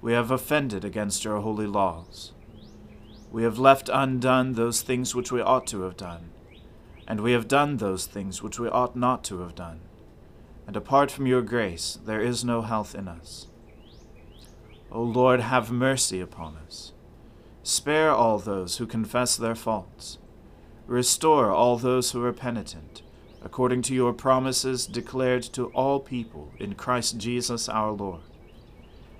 We 0.00 0.12
have 0.12 0.30
offended 0.30 0.84
against 0.84 1.24
your 1.24 1.40
holy 1.40 1.66
laws. 1.66 2.32
We 3.30 3.42
have 3.42 3.58
left 3.58 3.90
undone 3.92 4.54
those 4.54 4.82
things 4.82 5.14
which 5.14 5.30
we 5.30 5.40
ought 5.40 5.66
to 5.68 5.82
have 5.82 5.96
done, 5.96 6.30
and 7.06 7.20
we 7.20 7.32
have 7.32 7.48
done 7.48 7.76
those 7.76 8.06
things 8.06 8.42
which 8.42 8.58
we 8.58 8.68
ought 8.68 8.96
not 8.96 9.22
to 9.24 9.40
have 9.40 9.54
done. 9.54 9.80
And 10.66 10.76
apart 10.76 11.10
from 11.10 11.26
your 11.26 11.42
grace, 11.42 11.98
there 12.04 12.20
is 12.20 12.44
no 12.44 12.62
health 12.62 12.94
in 12.94 13.08
us. 13.08 13.46
O 14.90 15.02
Lord, 15.02 15.40
have 15.40 15.70
mercy 15.70 16.20
upon 16.20 16.56
us. 16.56 16.92
Spare 17.62 18.10
all 18.10 18.38
those 18.38 18.78
who 18.78 18.86
confess 18.86 19.36
their 19.36 19.54
faults. 19.54 20.18
Restore 20.86 21.50
all 21.50 21.76
those 21.76 22.10
who 22.10 22.24
are 22.24 22.32
penitent 22.32 23.02
according 23.42 23.82
to 23.82 23.94
your 23.94 24.12
promises 24.12 24.86
declared 24.86 25.42
to 25.42 25.66
all 25.68 25.98
people 25.98 26.52
in 26.58 26.74
Christ 26.74 27.18
Jesus 27.18 27.68
our 27.68 27.92
Lord. 27.92 28.20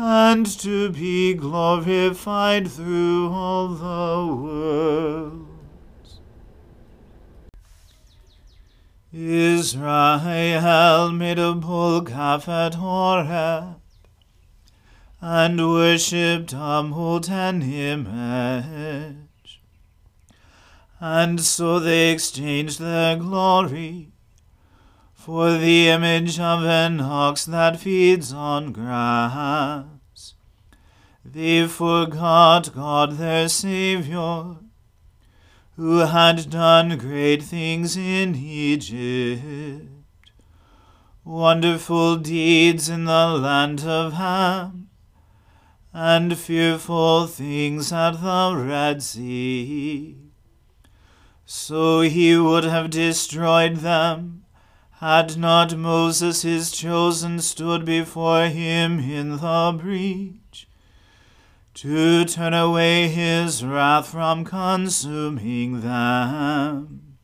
and 0.00 0.46
to 0.46 0.90
be 0.90 1.34
glorified 1.34 2.70
through 2.70 3.28
all 3.32 3.66
the 3.68 4.32
worlds. 4.32 5.48
Israel 9.12 11.10
made 11.10 11.40
a 11.40 11.52
bull 11.54 12.02
calf 12.02 12.48
at 12.48 12.74
Horeb, 12.74 13.80
and 15.20 15.58
worshipped 15.68 16.52
a 16.52 16.84
molten 16.84 17.62
image. 17.62 19.60
And 21.00 21.40
so 21.40 21.80
they 21.80 22.12
exchanged 22.12 22.78
their 22.78 23.16
glory 23.16 24.12
for 25.28 25.58
the 25.58 25.90
image 25.90 26.40
of 26.40 26.64
an 26.64 26.98
ox 27.02 27.44
that 27.44 27.78
feeds 27.78 28.32
on 28.32 28.72
grass. 28.72 30.32
They 31.22 31.66
forgot 31.66 32.74
God 32.74 33.18
their 33.18 33.46
Saviour, 33.50 34.56
who 35.76 35.98
had 35.98 36.48
done 36.48 36.96
great 36.96 37.42
things 37.42 37.94
in 37.94 38.36
Egypt, 38.36 39.90
wonderful 41.26 42.16
deeds 42.16 42.88
in 42.88 43.04
the 43.04 43.26
land 43.26 43.84
of 43.84 44.14
Ham, 44.14 44.88
and 45.92 46.38
fearful 46.38 47.26
things 47.26 47.92
at 47.92 48.12
the 48.12 48.56
Red 48.56 49.02
Sea 49.02 50.16
so 51.50 52.02
he 52.02 52.36
would 52.36 52.64
have 52.64 52.90
destroyed 52.90 53.76
them, 53.76 54.44
had 55.00 55.36
not 55.38 55.76
Moses 55.76 56.42
his 56.42 56.72
chosen 56.72 57.38
stood 57.38 57.84
before 57.84 58.46
him 58.46 58.98
in 58.98 59.36
the 59.36 59.78
breach, 59.80 60.66
to 61.74 62.24
turn 62.24 62.52
away 62.52 63.06
his 63.06 63.64
wrath 63.64 64.08
from 64.08 64.44
consuming 64.44 65.82
them. 65.82 67.16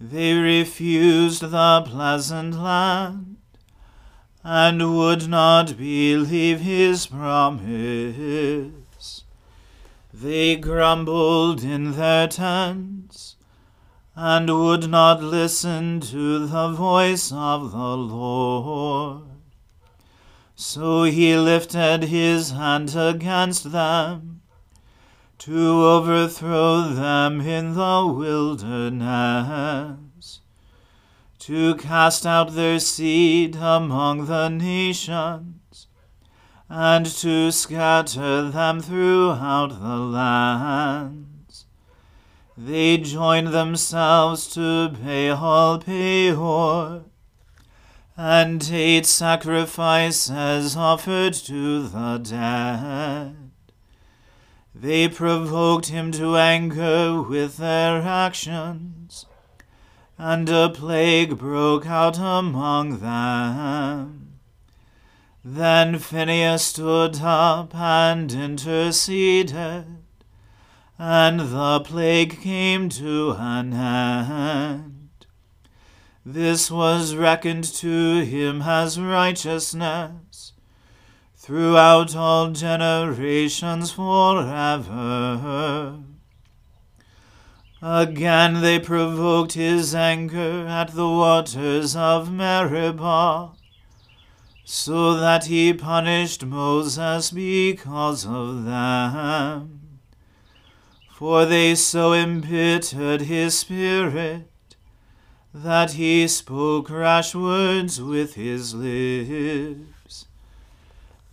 They 0.00 0.34
refused 0.34 1.40
the 1.42 1.84
pleasant 1.86 2.54
land, 2.60 3.36
and 4.42 4.96
would 4.96 5.28
not 5.28 5.76
believe 5.78 6.60
his 6.60 7.06
promise. 7.06 8.72
They 10.12 10.56
grumbled 10.56 11.62
in 11.62 11.92
their 11.92 12.26
tents, 12.26 13.35
and 14.18 14.48
would 14.48 14.88
not 14.88 15.22
listen 15.22 16.00
to 16.00 16.46
the 16.46 16.70
voice 16.70 17.30
of 17.30 17.70
the 17.70 17.96
Lord. 17.96 19.24
So 20.54 21.02
he 21.02 21.36
lifted 21.36 22.04
his 22.04 22.52
hand 22.52 22.96
against 22.96 23.72
them, 23.72 24.40
to 25.36 25.84
overthrow 25.84 26.88
them 26.88 27.42
in 27.42 27.74
the 27.74 28.06
wilderness, 28.06 29.10
to 31.40 31.74
cast 31.74 32.24
out 32.24 32.54
their 32.54 32.78
seed 32.80 33.56
among 33.56 34.24
the 34.24 34.48
nations, 34.48 35.88
and 36.70 37.04
to 37.04 37.52
scatter 37.52 38.50
them 38.50 38.80
throughout 38.80 39.78
the 39.78 39.96
lands. 39.98 41.35
They 42.56 42.98
joined 42.98 43.48
themselves 43.48 44.48
to 44.54 44.88
Baal 44.88 45.78
Peor, 45.78 47.04
and 48.16 48.70
ate 48.72 49.06
sacrifices 49.06 50.76
offered 50.76 51.34
to 51.34 51.88
the 51.88 52.18
dead. 52.18 53.50
They 54.74 55.08
provoked 55.08 55.86
him 55.86 56.12
to 56.12 56.36
anger 56.36 57.22
with 57.22 57.56
their 57.56 58.02
actions 58.02 59.26
and 60.18 60.48
a 60.48 60.70
plague 60.70 61.36
broke 61.38 61.86
out 61.86 62.18
among 62.18 63.00
them. 63.00 64.38
Then 65.44 65.98
Phinehas 65.98 66.62
stood 66.62 67.20
up 67.20 67.74
and 67.74 68.32
interceded, 68.32 69.95
and 70.98 71.40
the 71.40 71.80
plague 71.80 72.40
came 72.40 72.88
to 72.88 73.36
an 73.38 73.72
end. 73.72 75.26
This 76.24 76.70
was 76.70 77.14
reckoned 77.14 77.64
to 77.64 78.24
him 78.24 78.62
as 78.62 78.98
righteousness 78.98 80.52
throughout 81.36 82.16
all 82.16 82.50
generations 82.50 83.92
forever. 83.92 86.00
Again 87.80 88.62
they 88.62 88.80
provoked 88.80 89.52
his 89.52 89.94
anger 89.94 90.66
at 90.66 90.94
the 90.94 91.08
waters 91.08 91.94
of 91.94 92.32
Meribah, 92.32 93.52
so 94.64 95.14
that 95.14 95.44
he 95.44 95.72
punished 95.72 96.44
Moses 96.44 97.30
because 97.30 98.26
of 98.26 98.64
them. 98.64 99.85
For 101.16 101.46
they 101.46 101.74
so 101.76 102.12
embittered 102.12 103.22
his 103.22 103.58
spirit 103.58 104.50
that 105.54 105.92
he 105.92 106.28
spoke 106.28 106.90
rash 106.90 107.34
words 107.34 108.02
with 108.02 108.34
his 108.34 108.74
lips. 108.74 110.26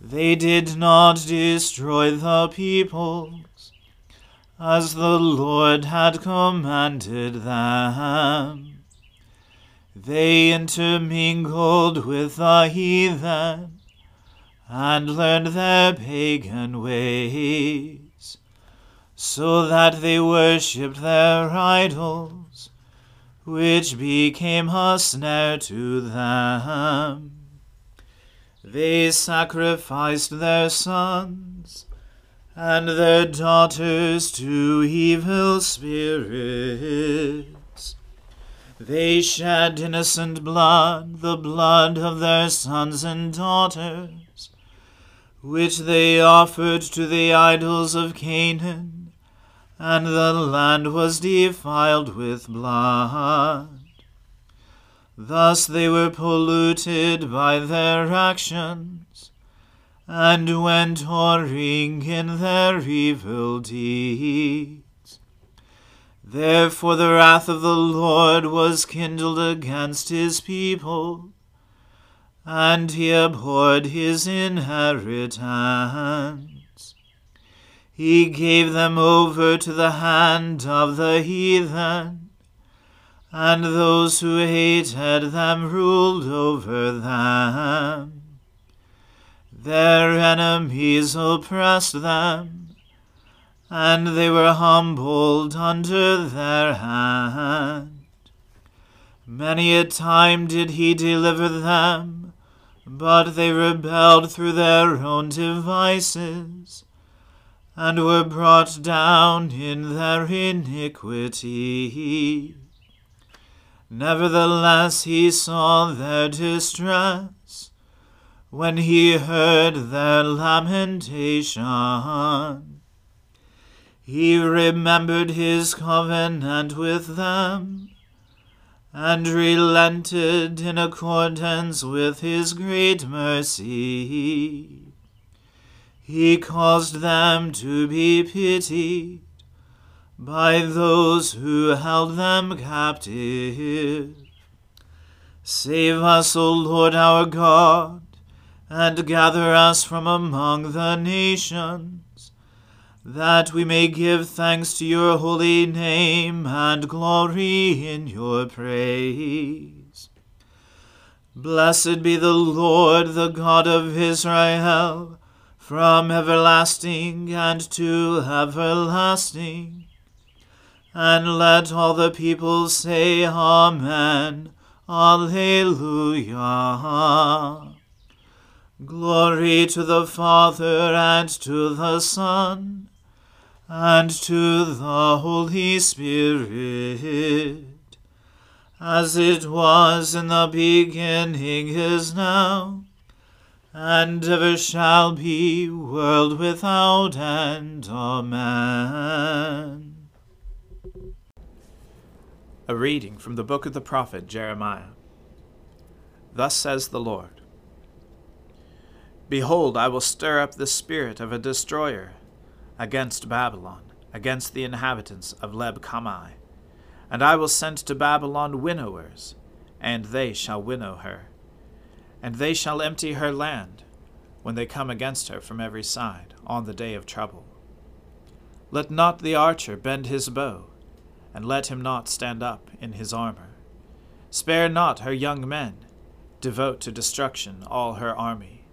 They 0.00 0.36
did 0.36 0.78
not 0.78 1.26
destroy 1.26 2.12
the 2.12 2.48
peoples, 2.48 3.72
as 4.58 4.94
the 4.94 5.18
Lord 5.20 5.84
had 5.84 6.22
commanded 6.22 7.42
them. 7.42 8.84
They 9.94 10.50
intermingled 10.50 12.06
with 12.06 12.36
the 12.36 12.68
heathen 12.68 13.80
and 14.66 15.10
learned 15.14 15.48
their 15.48 15.92
pagan 15.92 16.80
ways, 16.80 18.03
so 19.16 19.66
that 19.66 20.00
they 20.00 20.18
worshipped 20.18 21.00
their 21.00 21.50
idols, 21.50 22.70
which 23.44 23.98
became 23.98 24.68
a 24.68 24.98
snare 24.98 25.58
to 25.58 26.00
them. 26.00 27.30
They 28.62 29.10
sacrificed 29.10 30.38
their 30.38 30.70
sons 30.70 31.86
and 32.56 32.88
their 32.88 33.26
daughters 33.26 34.32
to 34.32 34.82
evil 34.82 35.60
spirits. 35.60 37.54
They 38.80 39.20
shed 39.20 39.80
innocent 39.80 40.42
blood, 40.44 41.20
the 41.20 41.36
blood 41.36 41.98
of 41.98 42.20
their 42.20 42.48
sons 42.48 43.04
and 43.04 43.32
daughters, 43.32 44.50
which 45.42 45.78
they 45.78 46.20
offered 46.20 46.82
to 46.82 47.06
the 47.06 47.32
idols 47.34 47.94
of 47.94 48.14
Canaan, 48.14 49.03
and 49.78 50.06
the 50.06 50.32
land 50.32 50.92
was 50.92 51.20
defiled 51.20 52.14
with 52.14 52.48
blood. 52.48 53.68
Thus 55.16 55.66
they 55.66 55.88
were 55.88 56.10
polluted 56.10 57.30
by 57.30 57.60
their 57.60 58.12
actions 58.12 59.30
and 60.06 60.62
went 60.62 61.00
whoring 61.00 62.06
in 62.06 62.38
their 62.38 62.78
evil 62.80 63.60
deeds. 63.60 65.18
Therefore 66.22 66.96
the 66.96 67.12
wrath 67.12 67.48
of 67.48 67.60
the 67.60 67.76
Lord 67.76 68.46
was 68.46 68.84
kindled 68.84 69.38
against 69.38 70.08
his 70.08 70.40
people, 70.40 71.30
and 72.44 72.90
he 72.90 73.12
abhorred 73.12 73.86
his 73.86 74.26
inheritance. 74.26 76.53
He 77.96 78.26
gave 78.26 78.72
them 78.72 78.98
over 78.98 79.56
to 79.56 79.72
the 79.72 79.92
hand 79.92 80.66
of 80.66 80.96
the 80.96 81.22
heathen, 81.22 82.30
and 83.30 83.62
those 83.64 84.18
who 84.18 84.38
hated 84.38 85.30
them 85.30 85.70
ruled 85.70 86.24
over 86.24 86.90
them. 86.90 88.22
Their 89.52 90.18
enemies 90.18 91.14
oppressed 91.14 92.02
them, 92.02 92.74
and 93.70 94.08
they 94.08 94.28
were 94.28 94.52
humbled 94.52 95.54
under 95.54 96.28
their 96.28 96.74
hand. 96.74 98.06
Many 99.24 99.76
a 99.76 99.84
time 99.84 100.48
did 100.48 100.70
he 100.70 100.94
deliver 100.94 101.48
them, 101.48 102.32
but 102.84 103.36
they 103.36 103.52
rebelled 103.52 104.32
through 104.32 104.52
their 104.52 104.96
own 104.96 105.28
devices, 105.28 106.84
and 107.76 108.04
were 108.04 108.24
brought 108.24 108.80
down 108.82 109.50
in 109.50 109.94
their 109.94 110.26
iniquity. 110.26 111.44
Nevertheless 113.90 115.04
he 115.04 115.30
saw 115.30 115.92
their 115.92 116.28
distress 116.28 117.70
when 118.50 118.76
he 118.76 119.18
heard 119.18 119.90
their 119.90 120.22
lamentation. 120.22 121.62
He 124.02 124.38
remembered 124.38 125.30
his 125.30 125.74
covenant 125.74 126.76
with 126.76 127.16
them, 127.16 127.90
and 128.92 129.26
relented 129.26 130.60
in 130.60 130.78
accordance 130.78 131.82
with 131.82 132.20
his 132.20 132.52
great 132.52 133.08
mercy. 133.08 134.83
He 136.04 136.36
caused 136.36 137.00
them 137.00 137.50
to 137.52 137.88
be 137.88 138.22
pitied 138.22 139.22
by 140.18 140.60
those 140.60 141.32
who 141.32 141.70
held 141.70 142.16
them 142.16 142.56
captive. 142.56 144.14
Save 145.42 145.96
us, 145.96 146.36
O 146.36 146.52
Lord 146.52 146.94
our 146.94 147.26
God 147.26 148.02
and 148.76 149.06
gather 149.06 149.54
us 149.54 149.84
from 149.84 150.06
among 150.06 150.72
the 150.72 150.96
nations, 150.96 152.32
that 153.04 153.52
we 153.52 153.64
may 153.64 153.86
give 153.86 154.28
thanks 154.28 154.78
to 154.78 154.84
your 154.84 155.18
holy 155.18 155.64
name 155.64 156.46
and 156.46 156.88
glory 156.88 157.86
in 157.86 158.06
your 158.06 158.46
praise. 158.46 160.08
Blessed 161.36 162.02
be 162.02 162.16
the 162.16 162.32
Lord, 162.32 163.14
the 163.14 163.28
God 163.28 163.66
of 163.66 163.96
Israel, 163.96 165.18
from 165.66 166.10
everlasting 166.10 167.32
and 167.32 167.58
to 167.70 168.20
everlasting. 168.20 169.86
And 170.92 171.38
let 171.38 171.72
all 171.72 171.94
the 171.94 172.10
people 172.10 172.68
say, 172.68 173.24
Amen. 173.24 174.50
Alleluia. 174.86 176.42
Glory 178.84 179.64
to 179.64 179.82
the 179.84 180.06
Father 180.06 180.92
and 180.94 181.30
to 181.30 181.74
the 181.74 181.98
Son 182.00 182.90
and 183.66 184.10
to 184.10 184.66
the 184.66 185.18
Holy 185.22 185.78
Spirit, 185.78 187.64
as 188.78 189.16
it 189.16 189.46
was 189.46 190.14
in 190.14 190.26
the 190.28 190.46
beginning 190.52 191.68
is 191.68 192.14
now, 192.14 192.83
and 193.76 194.24
ever 194.24 194.56
shall 194.56 195.16
be, 195.16 195.68
world 195.68 196.38
without 196.38 197.16
end. 197.16 197.88
Amen. 197.90 198.36
A 202.68 202.76
reading 202.76 203.18
from 203.18 203.34
the 203.34 203.42
book 203.42 203.66
of 203.66 203.72
the 203.72 203.80
prophet 203.80 204.28
Jeremiah. 204.28 204.92
Thus 206.32 206.54
says 206.54 206.88
the 206.88 207.00
Lord. 207.00 207.40
Behold, 209.28 209.76
I 209.76 209.88
will 209.88 210.00
stir 210.00 210.38
up 210.38 210.54
the 210.54 210.68
spirit 210.68 211.18
of 211.18 211.32
a 211.32 211.38
destroyer 211.38 212.12
against 212.78 213.28
Babylon, 213.28 213.82
against 214.12 214.54
the 214.54 214.62
inhabitants 214.62 215.32
of 215.34 215.50
Leb 215.50 215.78
Kamai. 215.78 216.34
And 217.10 217.24
I 217.24 217.34
will 217.34 217.48
send 217.48 217.78
to 217.78 217.96
Babylon 217.96 218.62
winnowers, 218.62 219.34
and 219.80 220.04
they 220.06 220.32
shall 220.32 220.62
winnow 220.62 220.98
her. 221.02 221.30
And 222.24 222.36
they 222.36 222.54
shall 222.54 222.80
empty 222.80 223.12
her 223.12 223.30
land 223.30 223.82
when 224.42 224.54
they 224.54 224.64
come 224.64 224.88
against 224.88 225.28
her 225.28 225.42
from 225.42 225.60
every 225.60 225.82
side 225.82 226.32
on 226.46 226.64
the 226.64 226.72
day 226.72 226.94
of 226.94 227.04
trouble. 227.04 227.44
Let 228.70 228.90
not 228.90 229.18
the 229.18 229.34
archer 229.34 229.76
bend 229.76 230.06
his 230.06 230.30
bow, 230.30 230.70
and 231.34 231.44
let 231.44 231.66
him 231.66 231.82
not 231.82 232.08
stand 232.08 232.42
up 232.42 232.70
in 232.80 232.92
his 232.92 233.12
armor. 233.12 233.56
Spare 234.30 234.70
not 234.70 235.00
her 235.00 235.12
young 235.12 235.46
men, 235.46 235.84
devote 236.40 236.80
to 236.80 236.90
destruction 236.90 237.62
all 237.66 237.96
her 237.96 238.16
army. 238.16 238.64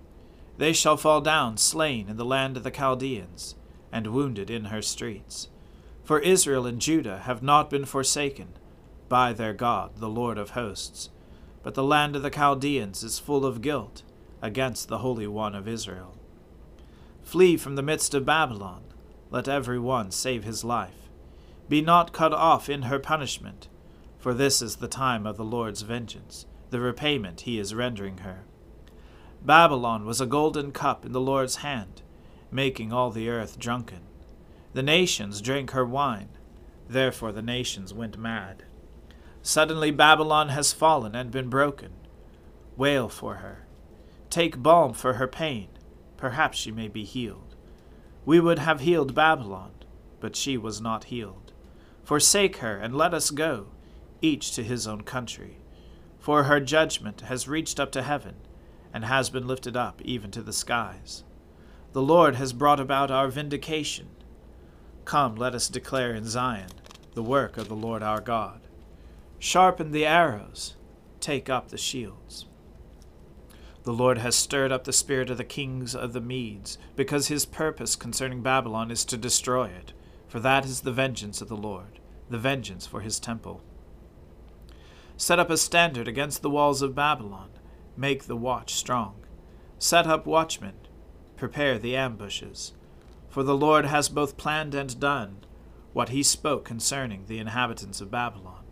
They 0.58 0.72
shall 0.72 0.96
fall 0.96 1.20
down 1.20 1.58
slain 1.58 2.08
in 2.08 2.16
the 2.16 2.24
land 2.24 2.56
of 2.56 2.64
the 2.64 2.72
Chaldeans, 2.72 3.56
and 3.92 4.08
wounded 4.08 4.50
in 4.50 4.66
her 4.66 4.82
streets. 4.82 5.50
For 6.06 6.20
Israel 6.22 6.66
and 6.66 6.80
Judah 6.80 7.20
have 7.26 7.44
not 7.44 7.70
been 7.70 7.84
forsaken 7.84 8.54
by 9.10 9.34
their 9.34 9.54
God, 9.54 9.98
the 9.98 10.08
Lord 10.08 10.38
of 10.38 10.52
hosts, 10.52 11.10
but 11.64 11.74
the 11.76 11.84
land 11.84 12.16
of 12.16 12.24
the 12.24 12.30
Chaldeans 12.30 13.04
is 13.04 13.20
full 13.20 13.46
of 13.46 13.62
guilt 13.62 14.04
against 14.42 14.88
the 14.88 15.00
Holy 15.00 15.28
One 15.28 15.56
of 15.56 15.68
Israel. 15.68 16.18
Flee 17.22 17.58
from 17.58 17.76
the 17.76 17.84
midst 17.84 18.14
of 18.14 18.26
Babylon, 18.26 18.84
let 19.30 19.48
every 19.48 19.80
one 19.80 20.12
save 20.12 20.44
his 20.44 20.64
life. 20.64 21.10
Be 21.70 21.82
not 21.82 22.12
cut 22.12 22.34
off 22.34 22.68
in 22.70 22.84
her 22.84 23.00
punishment, 23.00 23.68
for 24.18 24.34
this 24.34 24.62
is 24.62 24.78
the 24.78 24.88
time 24.88 25.26
of 25.26 25.38
the 25.38 25.46
Lord's 25.46 25.84
vengeance, 25.84 26.46
the 26.70 26.80
repayment 26.80 27.42
he 27.42 27.60
is 27.60 27.74
rendering 27.74 28.20
her. 28.20 28.44
Babylon 29.44 30.06
was 30.06 30.20
a 30.20 30.26
golden 30.26 30.72
cup 30.72 31.06
in 31.06 31.14
the 31.14 31.22
Lord's 31.22 31.58
hand, 31.58 32.02
making 32.52 32.92
all 32.92 33.10
the 33.10 33.30
earth 33.30 33.58
drunken. 33.58 34.02
The 34.74 34.84
nations 34.84 35.42
drank 35.42 35.72
her 35.72 35.86
wine, 35.86 36.30
therefore 36.88 37.32
the 37.32 37.42
nations 37.42 37.94
went 37.94 38.18
mad. 38.18 38.64
Suddenly 39.44 39.92
Babylon 39.92 40.50
has 40.50 40.74
fallen 40.74 41.16
and 41.16 41.32
been 41.32 41.50
broken. 41.50 41.92
Wail 42.78 43.10
for 43.10 43.36
her. 43.36 43.66
Take 44.30 44.62
balm 44.62 44.94
for 44.94 45.14
her 45.14 45.28
pain. 45.28 45.70
Perhaps 46.18 46.58
she 46.58 46.72
may 46.72 46.88
be 46.88 47.04
healed. 47.04 47.56
We 48.26 48.40
would 48.40 48.60
have 48.60 48.82
healed 48.82 49.16
Babylon, 49.16 49.72
but 50.20 50.36
she 50.36 50.58
was 50.58 50.80
not 50.80 51.06
healed. 51.06 51.52
Forsake 52.04 52.58
her 52.58 52.78
and 52.78 52.96
let 52.96 53.14
us 53.14 53.32
go, 53.32 53.68
each 54.22 54.52
to 54.52 54.64
his 54.64 54.88
own 54.88 55.02
country. 55.02 55.58
For 56.20 56.44
her 56.44 56.60
judgment 56.60 57.22
has 57.22 57.48
reached 57.48 57.80
up 57.80 57.92
to 57.94 58.04
heaven, 58.04 58.36
and 58.94 59.06
has 59.06 59.30
been 59.30 59.48
lifted 59.48 59.76
up 59.76 60.02
even 60.04 60.32
to 60.32 60.42
the 60.42 60.54
skies. 60.54 61.24
The 61.94 62.02
Lord 62.02 62.36
has 62.36 62.54
brought 62.54 62.80
about 62.80 63.12
our 63.12 63.28
vindication. 63.28 64.10
Come, 65.04 65.36
let 65.36 65.56
us 65.56 65.68
declare 65.68 66.14
in 66.14 66.26
Zion 66.26 66.70
the 67.16 67.24
work 67.24 67.58
of 67.58 67.68
the 67.68 67.76
Lord 67.76 68.04
our 68.04 68.22
God. 68.22 68.61
Sharpen 69.44 69.92
the 69.92 70.06
arrows, 70.06 70.76
take 71.20 71.50
up 71.50 71.70
the 71.70 71.78
shields. 71.78 72.46
The 73.82 73.92
Lord 73.92 74.20
has 74.20 74.36
stirred 74.36 74.72
up 74.72 74.84
the 74.84 74.94
spirit 74.94 75.32
of 75.32 75.40
the 75.40 75.44
kings 75.44 75.96
of 75.96 76.14
the 76.14 76.22
Medes, 76.22 76.78
because 76.96 77.28
his 77.28 77.44
purpose 77.44 77.96
concerning 77.96 78.44
Babylon 78.44 78.92
is 78.92 79.04
to 79.06 79.18
destroy 79.18 79.66
it, 79.66 79.94
for 80.28 80.40
that 80.42 80.64
is 80.64 80.82
the 80.82 80.92
vengeance 80.92 81.42
of 81.42 81.48
the 81.48 81.58
Lord, 81.58 81.98
the 82.30 82.38
vengeance 82.38 82.86
for 82.86 83.02
his 83.02 83.20
temple. 83.20 83.64
Set 85.18 85.40
up 85.40 85.50
a 85.50 85.58
standard 85.58 86.08
against 86.08 86.44
the 86.44 86.50
walls 86.52 86.84
of 86.84 86.94
Babylon, 86.94 87.50
make 87.98 88.26
the 88.26 88.38
watch 88.38 88.76
strong. 88.76 89.26
Set 89.80 90.06
up 90.06 90.28
watchmen, 90.28 90.76
prepare 91.36 91.80
the 91.80 91.96
ambushes. 91.96 92.74
For 93.28 93.42
the 93.42 93.58
Lord 93.58 93.86
has 93.86 94.08
both 94.08 94.38
planned 94.38 94.76
and 94.76 95.00
done 95.00 95.38
what 95.94 96.10
he 96.10 96.22
spoke 96.22 96.64
concerning 96.64 97.26
the 97.26 97.40
inhabitants 97.40 98.02
of 98.02 98.12
Babylon. 98.12 98.66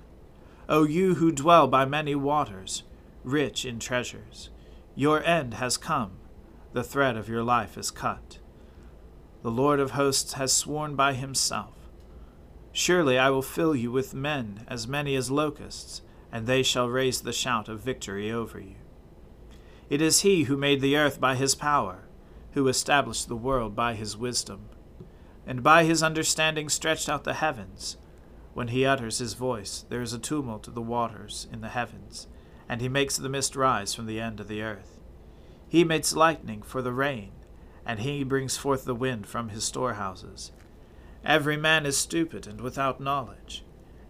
O 0.70 0.84
you 0.84 1.16
who 1.16 1.32
dwell 1.32 1.68
by 1.68 1.84
many 1.84 2.14
waters, 2.14 2.84
rich 3.24 3.66
in 3.66 3.80
treasures, 3.80 4.52
your 4.94 5.24
end 5.24 5.56
has 5.56 5.78
come, 5.78 6.12
the 6.74 6.84
thread 6.84 7.18
of 7.18 7.28
your 7.28 7.42
life 7.42 7.76
is 7.76 7.90
cut. 7.90 8.38
The 9.42 9.50
Lord 9.50 9.80
of 9.80 9.92
hosts 9.92 10.34
has 10.34 10.54
sworn 10.54 10.96
by 10.96 11.14
himself 11.14 11.74
Surely 12.72 13.18
I 13.18 13.32
will 13.32 13.42
fill 13.42 13.76
you 13.76 13.92
with 13.92 14.14
men 14.14 14.64
as 14.68 14.88
many 14.88 15.16
as 15.16 15.32
locusts, 15.32 16.04
and 16.32 16.46
they 16.46 16.62
shall 16.62 16.88
raise 16.88 17.22
the 17.22 17.34
shout 17.34 17.68
of 17.68 17.80
victory 17.80 18.32
over 18.32 18.60
you. 18.60 18.76
It 19.90 20.04
is 20.04 20.22
he 20.22 20.44
who 20.44 20.56
made 20.56 20.82
the 20.82 20.96
earth 20.96 21.20
by 21.20 21.34
his 21.34 21.56
power, 21.56 22.04
who 22.52 22.68
established 22.68 23.28
the 23.28 23.36
world 23.36 23.76
by 23.76 23.96
his 23.96 24.16
wisdom, 24.16 24.70
and 25.48 25.64
by 25.64 25.84
his 25.84 26.04
understanding 26.04 26.70
stretched 26.70 27.10
out 27.10 27.24
the 27.24 27.34
heavens 27.34 27.98
when 28.60 28.68
he 28.68 28.86
utters 28.86 29.20
his 29.20 29.36
voice, 29.36 29.86
there 29.88 30.02
is 30.02 30.12
a 30.12 30.20
tumult 30.20 30.68
of 30.68 30.76
the 30.76 30.82
waters 30.82 31.48
in 31.50 31.62
the 31.62 31.70
heavens, 31.70 32.28
and 32.68 32.82
he 32.82 32.90
makes 32.90 33.16
the 33.16 33.30
mist 33.30 33.56
rise 33.56 33.94
from 33.96 34.06
the 34.06 34.20
end 34.20 34.42
of 34.42 34.50
the 34.50 34.62
earth. 34.62 35.00
He 35.70 35.86
makes 35.86 36.14
lightning 36.14 36.62
for 36.62 36.82
the 36.82 36.92
rain, 36.92 37.32
and 37.86 38.02
he 38.02 38.22
brings 38.26 38.58
forth 38.58 38.84
the 38.84 38.94
wind 38.94 39.28
from 39.28 39.48
his 39.48 39.64
storehouses. 39.64 40.52
Every 41.24 41.56
man 41.56 41.86
is 41.86 41.96
stupid 41.96 42.48
and 42.48 42.60
without 42.60 43.00
knowledge. 43.00 43.64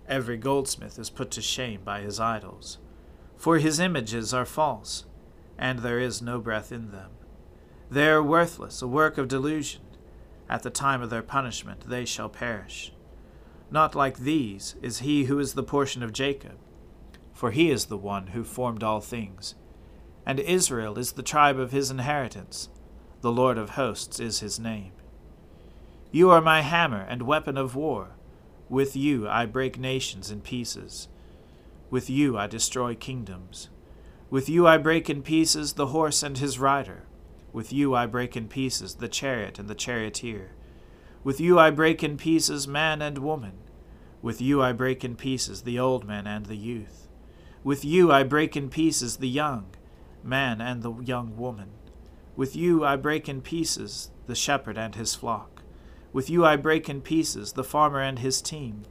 Every 0.08 0.36
goldsmith 0.36 0.98
is 0.98 1.12
put 1.12 1.30
to 1.30 1.44
shame 1.44 1.82
by 1.86 2.02
his 2.02 2.20
idols. 2.20 2.80
For 3.38 3.60
his 3.60 3.80
images 3.80 4.34
are 4.34 4.48
false, 4.48 5.06
and 5.60 5.78
there 5.78 6.00
is 6.00 6.24
no 6.24 6.40
breath 6.40 6.72
in 6.72 6.90
them. 6.90 7.12
They 7.92 8.10
are 8.10 8.24
worthless, 8.24 8.82
a 8.82 8.88
work 8.88 9.20
of 9.20 9.28
delusion. 9.28 9.84
At 10.50 10.64
the 10.64 10.72
time 10.72 11.04
of 11.04 11.12
their 11.12 11.22
punishment 11.22 11.88
they 11.88 12.04
shall 12.04 12.30
perish. 12.30 12.94
Not 13.72 13.96
like 13.96 14.20
these 14.20 14.76
is 14.82 15.00
he 15.00 15.26
who 15.26 15.40
is 15.40 15.54
the 15.54 15.64
portion 15.64 16.02
of 16.02 16.14
Jacob, 16.14 16.58
for 17.34 17.52
he 17.52 17.70
is 17.70 17.86
the 17.86 17.98
one 17.98 18.28
who 18.28 18.44
formed 18.44 18.84
all 18.84 19.02
things. 19.02 19.56
And 20.26 20.40
Israel 20.40 20.98
is 20.98 21.14
the 21.14 21.24
tribe 21.24 21.60
of 21.60 21.72
his 21.72 21.92
inheritance, 21.92 22.70
the 23.22 23.32
Lord 23.32 23.58
of 23.58 23.72
hosts 23.72 24.20
is 24.20 24.40
his 24.40 24.60
name. 24.60 24.94
You 26.12 26.32
are 26.32 26.42
my 26.42 26.62
hammer 26.62 27.06
and 27.08 27.22
weapon 27.22 27.58
of 27.58 27.76
war. 27.76 28.16
With 28.70 28.96
you 28.96 29.28
I 29.28 29.46
break 29.46 29.78
nations 29.78 30.32
in 30.32 30.42
pieces. 30.42 31.08
With 31.90 32.10
you 32.10 32.38
I 32.38 32.48
destroy 32.48 32.96
kingdoms. 32.96 33.70
With 34.30 34.48
you 34.50 34.66
I 34.66 34.78
break 34.78 35.10
in 35.10 35.22
pieces 35.22 35.74
the 35.74 35.88
horse 35.88 36.24
and 36.24 36.38
his 36.38 36.60
rider. 36.60 37.04
With 37.52 37.74
you 37.74 37.94
I 37.94 38.06
break 38.06 38.38
in 38.38 38.48
pieces 38.48 38.96
the 38.96 39.08
chariot 39.08 39.60
and 39.60 39.68
the 39.68 39.76
charioteer. 39.76 40.52
With 41.22 41.42
you 41.42 41.60
I 41.60 41.70
break 41.70 42.02
in 42.02 42.16
pieces 42.16 42.66
man 42.66 43.02
and 43.02 43.18
woman. 43.18 43.58
With 44.22 44.40
you 44.40 44.62
I 44.62 44.72
break 44.72 45.04
in 45.04 45.18
pieces 45.18 45.64
the 45.64 45.78
old 45.78 46.06
man 46.06 46.26
and 46.26 46.46
the 46.46 46.56
youth. 46.56 47.10
With 47.62 47.84
you 47.84 48.10
I 48.10 48.24
break 48.24 48.56
in 48.56 48.70
pieces 48.70 49.18
the 49.18 49.28
young 49.28 49.66
man 50.24 50.62
and 50.62 50.82
the 50.82 50.94
young 51.02 51.36
woman. 51.36 51.72
With 52.38 52.56
you 52.56 52.86
I 52.86 52.96
break 52.96 53.28
in 53.28 53.42
pieces 53.42 54.12
the 54.28 54.36
shepherd 54.36 54.78
and 54.78 54.96
his 54.96 55.14
flock. 55.14 55.62
With 56.14 56.30
you 56.30 56.46
I 56.46 56.56
break 56.56 56.88
in 56.88 57.02
pieces 57.02 57.52
the 57.52 57.66
farmer 57.66 58.00
and 58.00 58.20
his 58.20 58.42
team. 58.42 58.84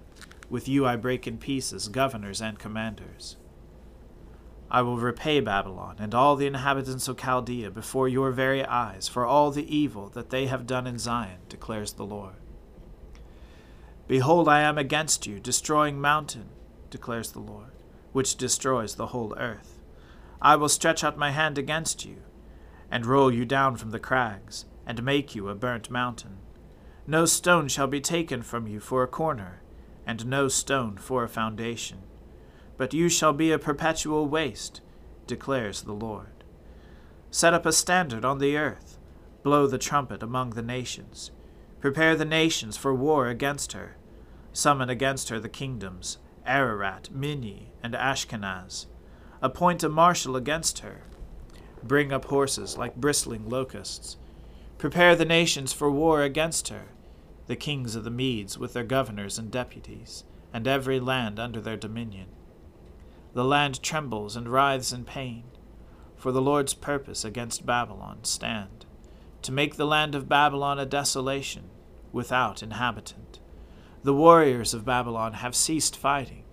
With 0.50 0.68
you 0.68 0.85
I 0.85 0.97
break 0.97 1.26
in 1.26 1.38
pieces 1.38 1.88
governors 1.88 2.42
and 2.42 2.58
commanders. 2.58 3.38
I 4.71 4.83
will 4.83 4.99
repay 4.99 5.41
Babylon 5.41 5.97
and 5.99 6.15
all 6.15 6.37
the 6.37 6.47
inhabitants 6.47 7.09
of 7.09 7.17
Chaldea 7.17 7.71
before 7.71 8.07
your 8.07 8.33
very 8.33 8.65
eyes 8.65 9.09
for 9.09 9.25
all 9.25 9.51
the 9.51 9.75
evil 9.75 10.11
that 10.11 10.29
they 10.29 10.47
have 10.47 10.67
done 10.67 10.87
in 10.87 10.99
Zion, 10.99 11.39
declares 11.49 11.95
the 11.95 12.05
Lord. 12.05 12.35
Behold, 14.07 14.47
I 14.47 14.61
am 14.61 14.77
against 14.77 15.27
you, 15.27 15.41
destroying 15.41 16.01
mountain, 16.01 16.51
declares 16.91 17.33
the 17.33 17.41
Lord, 17.41 17.71
which 18.13 18.37
destroys 18.37 18.95
the 18.95 19.09
whole 19.09 19.35
earth. 19.39 19.79
I 20.41 20.57
will 20.57 20.69
stretch 20.69 21.03
out 21.03 21.17
my 21.17 21.31
hand 21.31 21.57
against 21.57 22.05
you, 22.05 22.19
and 22.91 23.07
roll 23.07 23.33
you 23.33 23.45
down 23.45 23.77
from 23.77 23.91
the 23.91 23.99
crags, 23.99 24.67
and 24.87 25.03
make 25.03 25.35
you 25.35 25.49
a 25.49 25.55
burnt 25.55 25.91
mountain. 25.91 26.39
No 27.07 27.25
stone 27.25 27.69
shall 27.69 27.87
be 27.87 28.01
taken 28.01 28.43
from 28.43 28.67
you 28.67 28.81
for 28.81 29.03
a 29.03 29.09
corner, 29.09 29.63
and 30.07 30.27
no 30.27 30.49
stone 30.49 30.97
for 30.99 31.25
a 31.25 31.29
foundation 31.29 32.03
but 32.78 32.94
you 32.94 33.11
shall 33.11 33.35
be 33.35 33.52
a 33.52 33.58
perpetual 33.58 34.26
waste, 34.26 34.80
declares 35.26 35.82
the 35.82 35.92
Lord. 35.92 36.44
Set 37.30 37.52
up 37.52 37.66
a 37.66 37.73
standard 37.73 38.25
on 38.25 38.38
the 38.38 38.56
earth, 38.56 38.99
blow 39.42 39.66
the 39.66 39.76
trumpet 39.76 40.23
among 40.23 40.50
the 40.50 40.62
nations. 40.62 41.30
Prepare 41.80 42.16
the 42.16 42.25
nations 42.25 42.76
for 42.76 42.94
war 42.94 43.28
against 43.28 43.73
her. 43.73 43.97
Summon 44.52 44.88
against 44.88 45.28
her 45.28 45.38
the 45.38 45.49
kingdoms, 45.49 46.18
Ararat, 46.47 47.11
Minni, 47.12 47.73
and 47.82 47.94
Ashkenaz. 47.94 48.87
Appoint 49.42 49.82
a 49.82 49.88
marshal 49.88 50.37
against 50.37 50.78
her. 50.80 51.02
Bring 51.82 52.12
up 52.12 52.25
horses 52.25 52.78
like 52.78 52.97
bristling 52.97 53.49
locusts. 53.49 54.16
Prepare 54.78 55.14
the 55.14 55.25
nations 55.25 55.73
for 55.73 55.90
war 55.90 56.23
against 56.23 56.68
her, 56.68 56.87
the 57.47 57.56
kings 57.56 57.94
of 57.94 58.04
the 58.04 58.11
Medes 58.11 58.58
with 58.58 58.73
their 58.73 58.85
governors 58.85 59.38
and 59.38 59.50
deputies, 59.50 60.25
and 60.52 60.66
every 60.66 60.99
land 60.99 61.38
under 61.38 61.61
their 61.61 61.76
dominion. 61.76 62.26
The 63.38 63.45
land 63.45 63.85
trembles 63.85 64.35
and 64.35 64.49
writhes 64.49 64.92
in 64.92 65.04
pain, 65.04 65.45
for 66.16 66.33
the 66.33 66.42
Lord's 66.42 66.75
purpose 66.75 67.25
against 67.25 67.64
Babylon 67.64 68.25
stand, 68.25 68.85
to 69.42 69.52
make 69.52 69.76
the 69.76 69.87
land 69.87 70.16
of 70.16 70.28
Babylon 70.28 70.80
a 70.80 70.85
desolation, 70.85 71.71
without 72.11 72.64
inhabitant. 72.64 73.38
The 74.02 74.12
warriors 74.12 74.75
of 74.75 74.85
Babylon 74.85 75.35
have 75.35 75.54
ceased 75.54 75.97
fighting, 75.97 76.47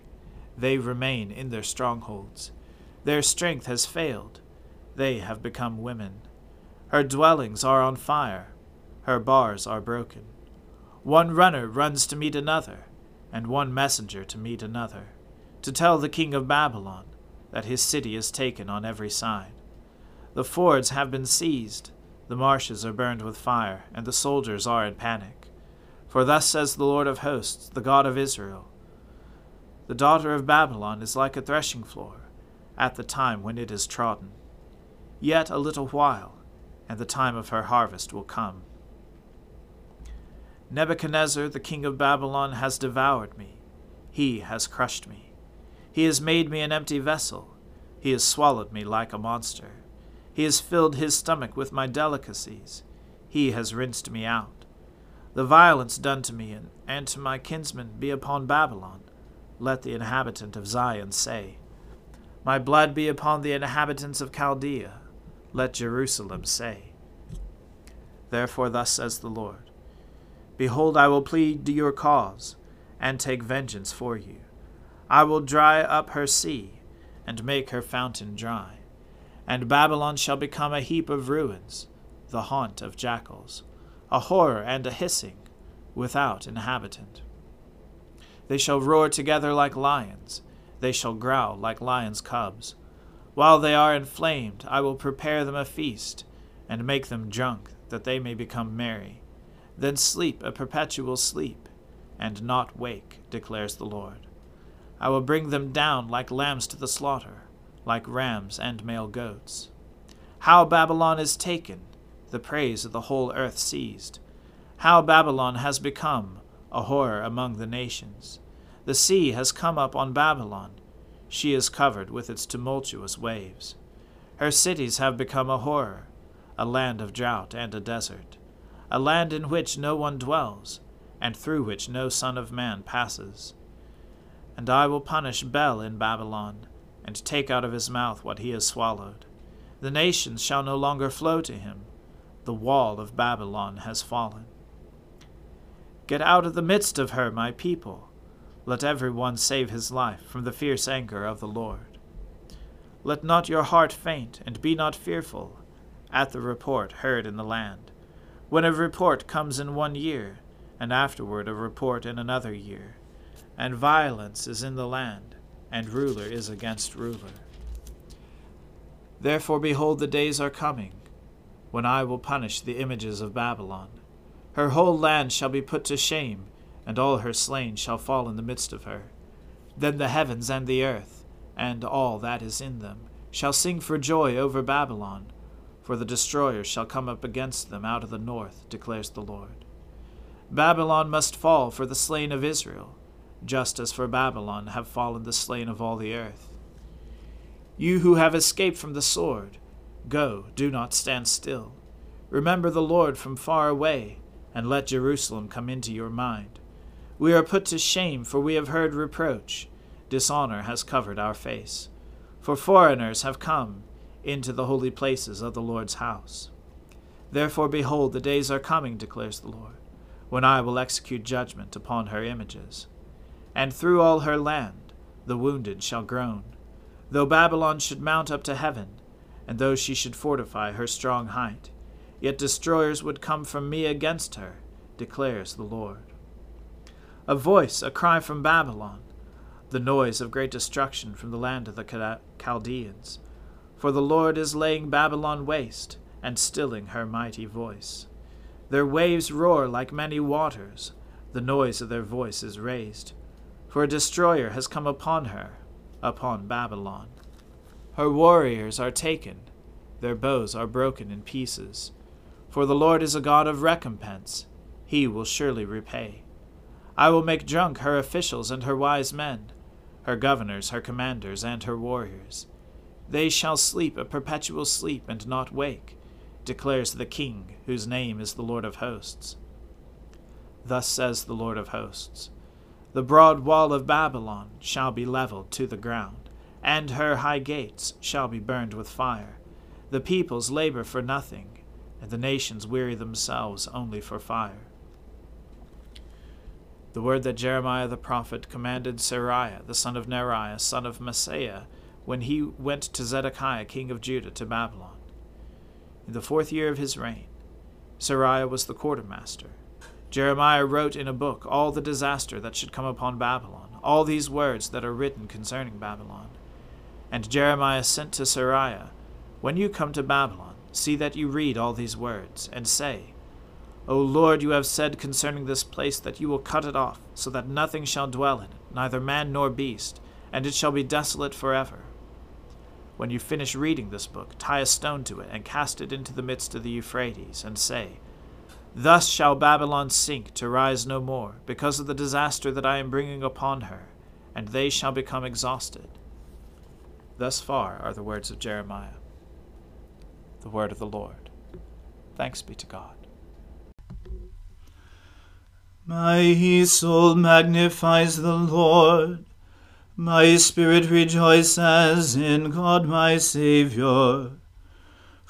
they 0.56 0.78
remain 0.78 1.32
in 1.32 1.50
their 1.50 1.64
strongholds. 1.64 2.52
Their 3.04 3.24
strength 3.24 3.66
has 3.66 3.88
failed. 3.88 4.42
They 4.96 5.18
have 5.18 5.42
become 5.42 5.82
women. 5.82 6.22
Her 6.90 7.02
dwellings 7.02 7.64
are 7.64 7.82
on 7.82 7.96
fire. 7.96 8.54
Her 9.06 9.20
bars 9.20 9.66
are 9.66 9.82
broken. 9.82 10.26
One 11.02 11.32
runner 11.32 11.68
runs 11.68 12.06
to 12.06 12.16
meet 12.16 12.36
another, 12.36 12.86
and 13.34 13.48
one 13.48 13.74
messenger 13.74 14.24
to 14.26 14.38
meet 14.38 14.62
another, 14.62 15.15
to 15.66 15.72
tell 15.72 15.98
the 15.98 16.08
king 16.08 16.36
of 16.36 16.48
Babylon 16.48 17.06
that 17.50 17.66
his 17.66 17.82
city 17.82 18.16
is 18.16 18.30
taken 18.30 18.70
on 18.70 18.86
every 18.86 19.10
side. 19.10 19.54
The 20.36 20.44
fords 20.44 20.92
have 20.92 21.10
been 21.10 21.26
seized, 21.26 21.90
the 22.28 22.36
marshes 22.36 22.86
are 22.86 22.94
burned 22.94 23.24
with 23.24 23.36
fire, 23.36 23.86
and 23.92 24.06
the 24.06 24.14
soldiers 24.14 24.68
are 24.68 24.86
in 24.86 24.94
panic. 24.94 25.48
For 26.08 26.24
thus 26.24 26.46
says 26.46 26.76
the 26.76 26.86
Lord 26.86 27.08
of 27.08 27.20
hosts, 27.20 27.68
the 27.70 27.82
God 27.82 28.06
of 28.06 28.16
Israel 28.16 28.68
The 29.88 29.96
daughter 29.96 30.36
of 30.36 30.46
Babylon 30.46 31.02
is 31.02 31.16
like 31.16 31.36
a 31.36 31.42
threshing 31.42 31.84
floor 31.84 32.30
at 32.78 32.94
the 32.94 33.04
time 33.04 33.42
when 33.42 33.58
it 33.58 33.72
is 33.72 33.88
trodden. 33.88 34.34
Yet 35.20 35.50
a 35.50 35.58
little 35.58 35.88
while, 35.88 36.38
and 36.88 37.00
the 37.00 37.06
time 37.06 37.36
of 37.36 37.50
her 37.50 37.64
harvest 37.64 38.14
will 38.14 38.24
come. 38.24 38.62
Nebuchadnezzar, 40.70 41.50
the 41.50 41.60
king 41.60 41.86
of 41.86 41.98
Babylon, 41.98 42.52
has 42.52 42.78
devoured 42.78 43.36
me. 43.36 43.62
He 44.12 44.42
has 44.42 44.68
crushed 44.68 45.08
me. 45.08 45.25
He 45.96 46.04
has 46.04 46.20
made 46.20 46.50
me 46.50 46.60
an 46.60 46.74
empty 46.74 47.00
vessel. 47.00 47.56
He 48.02 48.12
has 48.12 48.22
swallowed 48.22 48.74
me 48.74 48.84
like 48.84 49.14
a 49.14 49.18
monster. 49.18 49.72
He 50.34 50.44
has 50.44 50.60
filled 50.60 50.98
his 50.98 51.16
stomach 51.16 51.56
with 51.56 51.72
my 51.72 51.88
delicacies. 51.88 52.84
He 53.30 53.52
has 53.52 53.74
rinsed 53.74 54.12
me 54.12 54.26
out. 54.26 54.66
The 55.36 55.46
violence 55.46 55.98
done 55.98 56.22
to 56.24 56.34
me 56.34 56.58
and 56.86 57.08
to 57.08 57.20
my 57.22 57.38
kinsmen 57.38 57.92
be 57.98 58.10
upon 58.10 58.46
Babylon. 58.46 59.04
Let 59.58 59.84
the 59.84 59.94
inhabitant 59.94 60.58
of 60.58 60.68
Zion 60.68 61.14
say, 61.14 61.60
My 62.44 62.60
blood 62.60 62.94
be 62.94 63.08
upon 63.08 63.42
the 63.42 63.54
inhabitants 63.54 64.20
of 64.20 64.34
Chaldea. 64.34 65.00
Let 65.54 65.76
Jerusalem 65.76 66.44
say. 66.44 66.92
Therefore, 68.32 68.70
thus 68.70 68.90
says 68.90 69.20
the 69.20 69.30
Lord 69.30 69.72
Behold, 70.58 70.98
I 70.98 71.08
will 71.08 71.22
plead 71.22 71.70
your 71.70 71.94
cause, 71.94 72.58
and 73.00 73.18
take 73.18 73.44
vengeance 73.44 73.94
for 73.94 74.18
you. 74.18 74.42
I 75.10 75.24
will 75.24 75.42
dry 75.42 75.82
up 75.82 76.12
her 76.12 76.26
sea, 76.26 76.80
and 77.28 77.44
make 77.44 77.70
her 77.70 77.82
fountain 77.82 78.36
dry. 78.36 78.80
And 79.48 79.68
Babylon 79.68 80.16
shall 80.16 80.38
become 80.38 80.74
a 80.74 80.82
heap 80.82 81.10
of 81.10 81.30
ruins, 81.30 81.88
the 82.30 82.44
haunt 82.44 82.82
of 82.82 82.98
jackals, 82.98 83.64
a 84.12 84.20
horror 84.20 84.62
and 84.62 84.86
a 84.88 84.92
hissing, 84.92 85.38
without 85.94 86.48
inhabitant. 86.48 87.22
They 88.48 88.58
shall 88.58 88.82
roar 88.82 89.10
together 89.10 89.54
like 89.54 89.76
lions, 89.76 90.42
they 90.80 90.92
shall 90.92 91.14
growl 91.14 91.56
like 91.58 91.82
lions' 91.82 92.22
cubs. 92.22 92.76
While 93.34 93.60
they 93.60 93.74
are 93.74 93.96
inflamed, 93.96 94.66
I 94.68 94.82
will 94.82 94.96
prepare 94.96 95.46
them 95.46 95.56
a 95.56 95.66
feast, 95.66 96.26
and 96.68 96.86
make 96.86 97.08
them 97.08 97.30
drunk, 97.30 97.70
that 97.90 98.04
they 98.04 98.20
may 98.20 98.34
become 98.34 98.76
merry. 98.76 99.22
Then 99.78 99.98
sleep 99.98 100.42
a 100.44 100.52
perpetual 100.52 101.18
sleep, 101.18 101.70
and 102.20 102.44
not 102.44 102.78
wake, 102.78 103.20
declares 103.30 103.76
the 103.76 103.86
Lord. 103.86 104.28
I 105.00 105.10
will 105.10 105.22
bring 105.22 105.50
them 105.50 105.72
down 105.72 106.08
like 106.08 106.32
lambs 106.32 106.68
to 106.68 106.78
the 106.78 106.88
slaughter, 106.88 107.44
like 107.86 108.08
rams 108.08 108.60
and 108.60 108.86
male 108.86 109.08
goats. 109.08 109.70
How 110.40 110.66
Babylon 110.66 111.20
is 111.20 111.36
taken, 111.36 111.82
the 112.30 112.40
praise 112.40 112.86
of 112.86 112.92
the 112.92 113.02
whole 113.02 113.32
earth 113.34 113.58
seized. 113.58 114.20
How 114.78 115.02
Babylon 115.02 115.56
has 115.56 115.80
become 115.80 116.40
a 116.72 116.84
horror 116.84 117.22
among 117.22 117.58
the 117.58 117.68
nations. 117.68 118.40
The 118.86 118.94
sea 118.94 119.32
has 119.32 119.52
come 119.52 119.78
up 119.78 119.96
on 119.96 120.14
Babylon. 120.14 120.72
She 121.28 121.54
is 121.54 121.70
covered 121.70 122.10
with 122.10 122.30
its 122.30 122.46
tumultuous 122.46 123.18
waves. 123.18 123.76
Her 124.38 124.52
cities 124.52 124.98
have 124.98 125.18
become 125.18 125.50
a 125.50 125.60
horror, 125.60 126.08
a 126.58 126.66
land 126.66 127.02
of 127.02 127.14
drought 127.14 127.54
and 127.54 127.74
a 127.74 127.80
desert, 127.80 128.38
a 128.92 129.00
land 129.00 129.34
in 129.34 129.50
which 129.50 129.78
no 129.78 129.96
one 129.96 130.18
dwells, 130.18 130.82
and 131.20 131.36
through 131.36 131.64
which 131.64 131.90
no 131.90 132.10
son 132.10 132.38
of 132.38 132.52
man 132.52 132.84
passes. 132.84 133.54
And 134.58 134.70
I 134.70 134.88
will 134.88 135.02
punish 135.02 135.44
Bel 135.44 135.82
in 135.82 135.98
Babylon, 135.98 136.68
and 137.04 137.24
take 137.24 137.52
out 137.52 137.64
of 137.64 137.74
his 137.74 137.90
mouth 137.90 138.24
what 138.24 138.40
he 138.40 138.52
has 138.52 138.66
swallowed. 138.66 139.26
The 139.82 139.92
nations 139.92 140.42
shall 140.42 140.64
no 140.64 140.76
longer 140.76 141.10
flow 141.10 141.42
to 141.42 141.54
him. 141.54 141.82
The 142.46 142.54
wall 142.54 143.00
of 143.00 143.16
Babylon 143.16 143.78
has 143.78 144.02
fallen. 144.02 144.46
Get 146.08 146.22
out 146.22 146.46
of 146.46 146.54
the 146.54 146.62
midst 146.62 146.98
of 147.00 147.12
her, 147.12 147.32
my 147.32 147.52
people. 147.52 148.10
Let 148.66 148.84
every 148.84 149.12
one 149.12 149.38
save 149.38 149.70
his 149.70 149.92
life 149.92 150.26
from 150.26 150.44
the 150.44 150.52
fierce 150.52 150.88
anger 150.88 151.26
of 151.26 151.40
the 151.40 151.48
Lord. 151.48 151.98
Let 153.04 153.24
not 153.24 153.50
your 153.50 153.64
heart 153.64 153.94
faint, 153.94 154.42
and 154.46 154.62
be 154.62 154.74
not 154.74 154.96
fearful 154.96 155.60
at 156.12 156.32
the 156.32 156.42
report 156.42 156.92
heard 156.94 157.28
in 157.28 157.36
the 157.36 157.44
land. 157.44 157.92
When 158.50 158.64
a 158.64 158.72
report 158.72 159.28
comes 159.28 159.60
in 159.60 159.76
one 159.76 159.96
year, 159.96 160.40
and 160.80 160.94
afterward 160.94 161.48
a 161.48 161.54
report 161.54 162.06
in 162.06 162.18
another 162.18 162.54
year, 162.54 162.96
and 163.58 163.76
violence 163.76 164.48
is 164.48 164.64
in 164.64 164.76
the 164.76 164.88
land, 164.88 165.36
and 165.72 165.90
ruler 165.90 166.26
is 166.26 166.50
against 166.50 166.96
ruler. 166.96 167.34
Therefore, 169.22 169.60
behold, 169.60 170.00
the 170.00 170.08
days 170.08 170.42
are 170.42 170.50
coming, 170.50 170.92
when 171.72 171.86
I 171.86 172.04
will 172.04 172.20
punish 172.20 172.62
the 172.62 172.78
images 172.78 173.22
of 173.22 173.34
Babylon. 173.34 173.90
Her 174.54 174.70
whole 174.70 174.98
land 174.98 175.32
shall 175.32 175.50
be 175.50 175.62
put 175.62 175.84
to 175.86 175.98
shame, 175.98 176.46
and 176.86 177.00
all 177.00 177.20
her 177.20 177.34
slain 177.34 177.76
shall 177.76 177.98
fall 177.98 178.30
in 178.30 178.36
the 178.36 178.42
midst 178.42 178.72
of 178.72 178.84
her. 178.84 179.04
Then 179.78 179.98
the 179.98 180.10
heavens 180.10 180.50
and 180.50 180.68
the 180.68 180.84
earth, 180.84 181.26
and 181.58 181.84
all 181.84 182.20
that 182.20 182.42
is 182.42 182.62
in 182.62 182.80
them, 182.80 183.08
shall 183.32 183.54
sing 183.54 183.80
for 183.80 183.98
joy 183.98 184.38
over 184.38 184.62
Babylon, 184.62 185.28
for 185.82 185.96
the 185.96 186.06
destroyer 186.06 186.64
shall 186.64 186.86
come 186.86 187.10
up 187.10 187.24
against 187.24 187.70
them 187.70 187.86
out 187.86 188.04
of 188.04 188.10
the 188.10 188.18
north, 188.18 188.68
declares 188.70 189.10
the 189.10 189.22
Lord. 189.22 189.66
Babylon 190.52 191.10
must 191.10 191.36
fall 191.36 191.72
for 191.72 191.86
the 191.86 191.96
slain 191.96 192.32
of 192.32 192.44
Israel 192.44 192.96
just 193.44 193.80
as 193.80 193.92
for 193.92 194.08
Babylon 194.08 194.68
have 194.68 194.88
fallen 194.88 195.24
the 195.24 195.34
slain 195.34 195.68
of 195.68 195.82
all 195.82 195.98
the 195.98 196.14
earth. 196.14 196.50
You 197.78 198.00
who 198.00 198.16
have 198.16 198.34
escaped 198.34 198.78
from 198.78 198.94
the 198.94 199.02
sword, 199.02 199.58
go, 200.08 200.46
do 200.56 200.72
not 200.72 200.94
stand 200.94 201.28
still. 201.28 201.74
Remember 202.30 202.70
the 202.70 202.82
Lord 202.82 203.18
from 203.18 203.36
far 203.36 203.68
away, 203.68 204.20
and 204.54 204.70
let 204.70 204.88
Jerusalem 204.88 205.50
come 205.50 205.70
into 205.70 205.94
your 205.94 206.10
mind. 206.10 206.60
We 207.20 207.34
are 207.34 207.44
put 207.44 207.66
to 207.66 207.78
shame, 207.78 208.24
for 208.24 208.40
we 208.40 208.56
have 208.56 208.70
heard 208.70 208.94
reproach. 208.94 209.68
Dishonor 210.10 210.64
has 210.64 210.84
covered 210.84 211.20
our 211.20 211.34
face. 211.34 211.90
For 212.40 212.56
foreigners 212.56 213.24
have 213.24 213.40
come 213.40 213.84
into 214.24 214.54
the 214.54 214.66
holy 214.66 214.92
places 214.92 215.42
of 215.42 215.54
the 215.54 215.62
Lord's 215.62 215.96
house. 215.96 216.52
Therefore, 217.32 217.68
behold, 217.68 218.14
the 218.14 218.22
days 218.22 218.50
are 218.50 218.60
coming, 218.60 218.98
declares 218.98 219.40
the 219.40 219.50
Lord, 219.50 219.76
when 220.30 220.44
I 220.44 220.62
will 220.62 220.80
execute 220.80 221.24
judgment 221.24 221.76
upon 221.76 222.08
her 222.08 222.24
images 222.24 222.88
and 223.56 223.74
through 223.74 224.02
all 224.02 224.20
her 224.20 224.38
land 224.38 224.94
the 225.26 225.38
wounded 225.38 225.82
shall 225.82 226.04
groan. 226.04 226.44
Though 227.10 227.26
Babylon 227.26 227.80
should 227.80 228.02
mount 228.02 228.30
up 228.30 228.44
to 228.44 228.56
heaven, 228.56 228.90
and 229.48 229.58
though 229.58 229.76
she 229.76 229.96
should 229.96 230.16
fortify 230.16 230.74
her 230.74 230.88
strong 230.88 231.28
height, 231.28 231.72
yet 232.20 232.38
destroyers 232.38 233.02
would 233.02 233.22
come 233.22 233.44
from 233.44 233.70
me 233.70 233.86
against 233.86 234.36
her, 234.36 234.58
declares 234.98 235.56
the 235.56 235.64
Lord. 235.64 236.04
A 237.28 237.36
voice, 237.36 237.82
a 237.82 237.90
cry 237.90 238.20
from 238.20 238.44
Babylon, 238.44 239.00
the 239.70 239.80
noise 239.80 240.22
of 240.22 240.32
great 240.32 240.52
destruction 240.52 241.16
from 241.16 241.32
the 241.32 241.38
land 241.38 241.68
of 241.68 241.76
the 241.76 242.20
Chaldeans. 242.40 243.20
For 243.76 243.92
the 243.92 244.02
Lord 244.02 244.38
is 244.38 244.56
laying 244.56 244.90
Babylon 244.90 245.46
waste, 245.46 245.98
and 246.22 246.40
stilling 246.40 246.88
her 246.88 247.06
mighty 247.06 247.46
voice. 247.46 248.08
Their 248.70 248.86
waves 248.86 249.32
roar 249.32 249.68
like 249.68 249.92
many 249.92 250.20
waters, 250.20 250.92
the 251.34 251.42
noise 251.42 251.82
of 251.82 251.90
their 251.90 252.02
voice 252.02 252.42
is 252.42 252.60
raised 252.60 253.14
for 253.76 253.84
a 253.84 253.90
destroyer 253.90 254.52
has 254.52 254.68
come 254.68 254.88
upon 254.88 255.26
her, 255.26 255.52
upon 256.02 256.48
Babylon. 256.48 257.10
Her 257.98 258.10
warriors 258.10 258.80
are 258.80 258.90
taken, 258.90 259.42
their 260.00 260.16
bows 260.16 260.56
are 260.56 260.66
broken 260.66 261.12
in 261.12 261.24
pieces. 261.24 261.92
For 262.50 262.66
the 262.66 262.74
Lord 262.74 263.04
is 263.04 263.16
a 263.16 263.20
God 263.20 263.48
of 263.48 263.64
recompense, 263.64 264.46
he 264.86 265.08
will 265.08 265.26
surely 265.26 265.66
repay. 265.66 266.24
I 266.98 267.10
will 267.10 267.22
make 267.22 267.46
drunk 267.46 267.80
her 267.80 267.98
officials 267.98 268.50
and 268.50 268.64
her 268.64 268.78
wise 268.78 269.12
men, 269.12 269.52
her 270.04 270.16
governors, 270.16 270.70
her 270.70 270.80
commanders, 270.80 271.44
and 271.44 271.62
her 271.64 271.78
warriors. 271.78 272.48
They 273.10 273.28
shall 273.28 273.58
sleep 273.58 273.98
a 273.98 274.06
perpetual 274.06 274.64
sleep 274.64 275.04
and 275.10 275.28
not 275.28 275.54
wake, 275.54 275.98
declares 276.46 276.94
the 276.94 277.06
King, 277.06 277.58
whose 277.66 277.86
name 277.86 278.22
is 278.22 278.36
the 278.36 278.42
Lord 278.42 278.64
of 278.64 278.78
hosts. 278.78 279.36
Thus 280.66 280.88
says 280.88 281.26
the 281.26 281.34
Lord 281.34 281.58
of 281.58 281.68
hosts 281.68 282.30
the 282.96 283.04
broad 283.04 283.40
wall 283.40 283.74
of 283.74 283.86
Babylon 283.86 284.52
shall 284.62 284.90
be 284.90 285.06
leveled 285.06 285.52
to 285.52 285.68
the 285.68 285.76
ground, 285.76 286.30
and 286.64 286.92
her 286.92 287.18
high 287.18 287.40
gates 287.40 287.96
shall 288.00 288.30
be 288.30 288.40
burned 288.40 288.74
with 288.74 288.88
fire. 288.88 289.36
The 289.90 290.00
peoples 290.00 290.50
labor 290.50 290.86
for 290.86 291.02
nothing, 291.02 291.60
and 292.02 292.10
the 292.10 292.18
nations 292.18 292.66
weary 292.66 292.96
themselves 292.96 293.68
only 293.68 294.00
for 294.00 294.18
fire. 294.18 294.68
The 296.94 297.02
word 297.02 297.24
that 297.24 297.34
Jeremiah 297.34 297.90
the 297.90 297.98
prophet 297.98 298.48
commanded 298.48 299.00
Seraiah, 299.00 299.68
the 299.68 299.76
son 299.76 299.98
of 299.98 300.08
Neriah, 300.08 300.58
son 300.62 300.86
of 300.86 301.00
Mahseiah, 301.00 301.66
when 302.06 302.22
he 302.22 302.44
went 302.44 302.84
to 302.84 303.04
Zedekiah 303.04 303.66
king 303.66 303.92
of 303.92 304.00
Judah 304.00 304.32
to 304.32 304.46
Babylon. 304.46 304.96
In 306.08 306.14
the 306.14 306.22
fourth 306.22 306.54
year 306.54 306.70
of 306.70 306.78
his 306.78 306.98
reign, 306.98 307.28
Seraiah 308.00 308.48
was 308.50 308.68
the 308.68 308.74
quartermaster. 308.74 309.50
Jeremiah 310.16 310.64
wrote 310.64 310.96
in 310.96 311.10
a 311.10 311.14
book 311.14 311.46
all 311.46 311.74
the 311.74 311.82
disaster 311.82 312.40
that 312.40 312.56
should 312.56 312.72
come 312.72 312.86
upon 312.86 313.18
Babylon, 313.18 313.68
all 313.84 314.06
these 314.06 314.30
words 314.30 314.70
that 314.70 314.86
are 314.86 314.94
written 314.94 315.28
concerning 315.28 315.78
Babylon. 315.78 316.30
And 317.12 317.30
Jeremiah 317.30 317.84
sent 317.84 318.14
to 318.14 318.24
Seraiah, 318.24 318.92
When 319.42 319.58
you 319.58 319.68
come 319.68 319.92
to 319.92 320.02
Babylon, 320.02 320.56
see 320.72 320.96
that 320.96 321.18
you 321.18 321.28
read 321.28 321.58
all 321.58 321.74
these 321.74 321.98
words, 321.98 322.50
and 322.54 322.66
say, 322.66 323.08
O 323.90 323.98
Lord, 323.98 324.42
you 324.42 324.52
have 324.52 324.66
said 324.66 324.98
concerning 324.98 325.48
this 325.48 325.66
place 325.66 326.00
that 326.00 326.22
you 326.22 326.30
will 326.30 326.40
cut 326.40 326.64
it 326.64 326.78
off, 326.78 327.02
so 327.14 327.30
that 327.32 327.50
nothing 327.50 327.84
shall 327.84 328.08
dwell 328.08 328.40
in 328.40 328.46
it, 328.46 328.74
neither 328.74 329.02
man 329.02 329.34
nor 329.34 329.50
beast, 329.50 330.00
and 330.32 330.46
it 330.46 330.54
shall 330.54 330.72
be 330.72 330.82
desolate 330.82 331.36
forever. 331.36 331.80
When 332.96 333.10
you 333.10 333.20
finish 333.20 333.54
reading 333.54 333.90
this 333.90 334.08
book, 334.08 334.36
tie 334.40 334.62
a 334.62 334.66
stone 334.66 335.04
to 335.04 335.20
it, 335.20 335.28
and 335.30 335.44
cast 335.44 335.82
it 335.82 335.92
into 335.92 336.14
the 336.14 336.22
midst 336.22 336.56
of 336.56 336.64
the 336.64 336.70
Euphrates, 336.70 337.44
and 337.44 337.58
say, 337.58 338.00
Thus 338.78 339.08
shall 339.08 339.36
Babylon 339.36 339.90
sink 339.90 340.34
to 340.34 340.50
rise 340.50 340.86
no 340.86 341.00
more, 341.00 341.38
because 341.46 341.80
of 341.80 341.88
the 341.88 341.94
disaster 341.94 342.52
that 342.52 342.66
I 342.66 342.78
am 342.78 342.90
bringing 342.90 343.24
upon 343.24 343.62
her, 343.62 343.88
and 344.36 344.50
they 344.50 344.70
shall 344.70 344.92
become 344.92 345.24
exhausted. 345.24 345.88
Thus 347.18 347.40
far 347.40 347.82
are 347.82 347.94
the 347.94 348.04
words 348.04 348.30
of 348.30 348.40
Jeremiah. 348.40 348.98
The 350.42 350.50
word 350.50 350.74
of 350.74 350.80
the 350.80 350.86
Lord. 350.86 351.30
Thanks 352.18 352.42
be 352.42 352.54
to 352.56 352.66
God. 352.66 352.96
My 355.86 356.64
soul 356.66 357.16
magnifies 357.16 358.18
the 358.18 358.36
Lord. 358.36 359.26
My 359.96 360.36
spirit 360.36 360.90
rejoices 360.90 362.18
in 362.18 362.50
God 362.50 362.86
my 362.86 363.18
Saviour, 363.20 364.32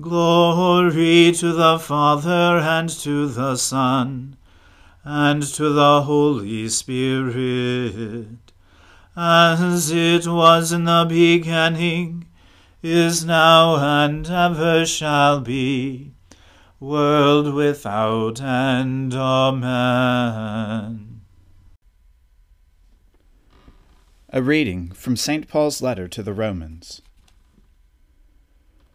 Glory 0.00 1.30
to 1.30 1.52
the 1.52 1.78
Father 1.78 2.58
and 2.58 2.88
to 2.88 3.28
the 3.28 3.54
Son 3.54 4.36
and 5.04 5.44
to 5.44 5.68
the 5.68 6.02
Holy 6.02 6.68
Spirit, 6.68 8.26
as 9.16 9.92
it 9.92 10.26
was 10.26 10.72
in 10.72 10.82
the 10.82 11.06
beginning, 11.08 12.26
is 12.82 13.24
now, 13.24 13.76
and 13.76 14.28
ever 14.28 14.84
shall 14.84 15.38
be, 15.38 16.10
world 16.80 17.54
without 17.54 18.40
end. 18.40 19.14
Amen. 19.14 21.20
A 24.30 24.42
reading 24.42 24.90
from 24.90 25.14
St. 25.14 25.46
Paul's 25.46 25.80
letter 25.80 26.08
to 26.08 26.20
the 26.20 26.34
Romans. 26.34 27.00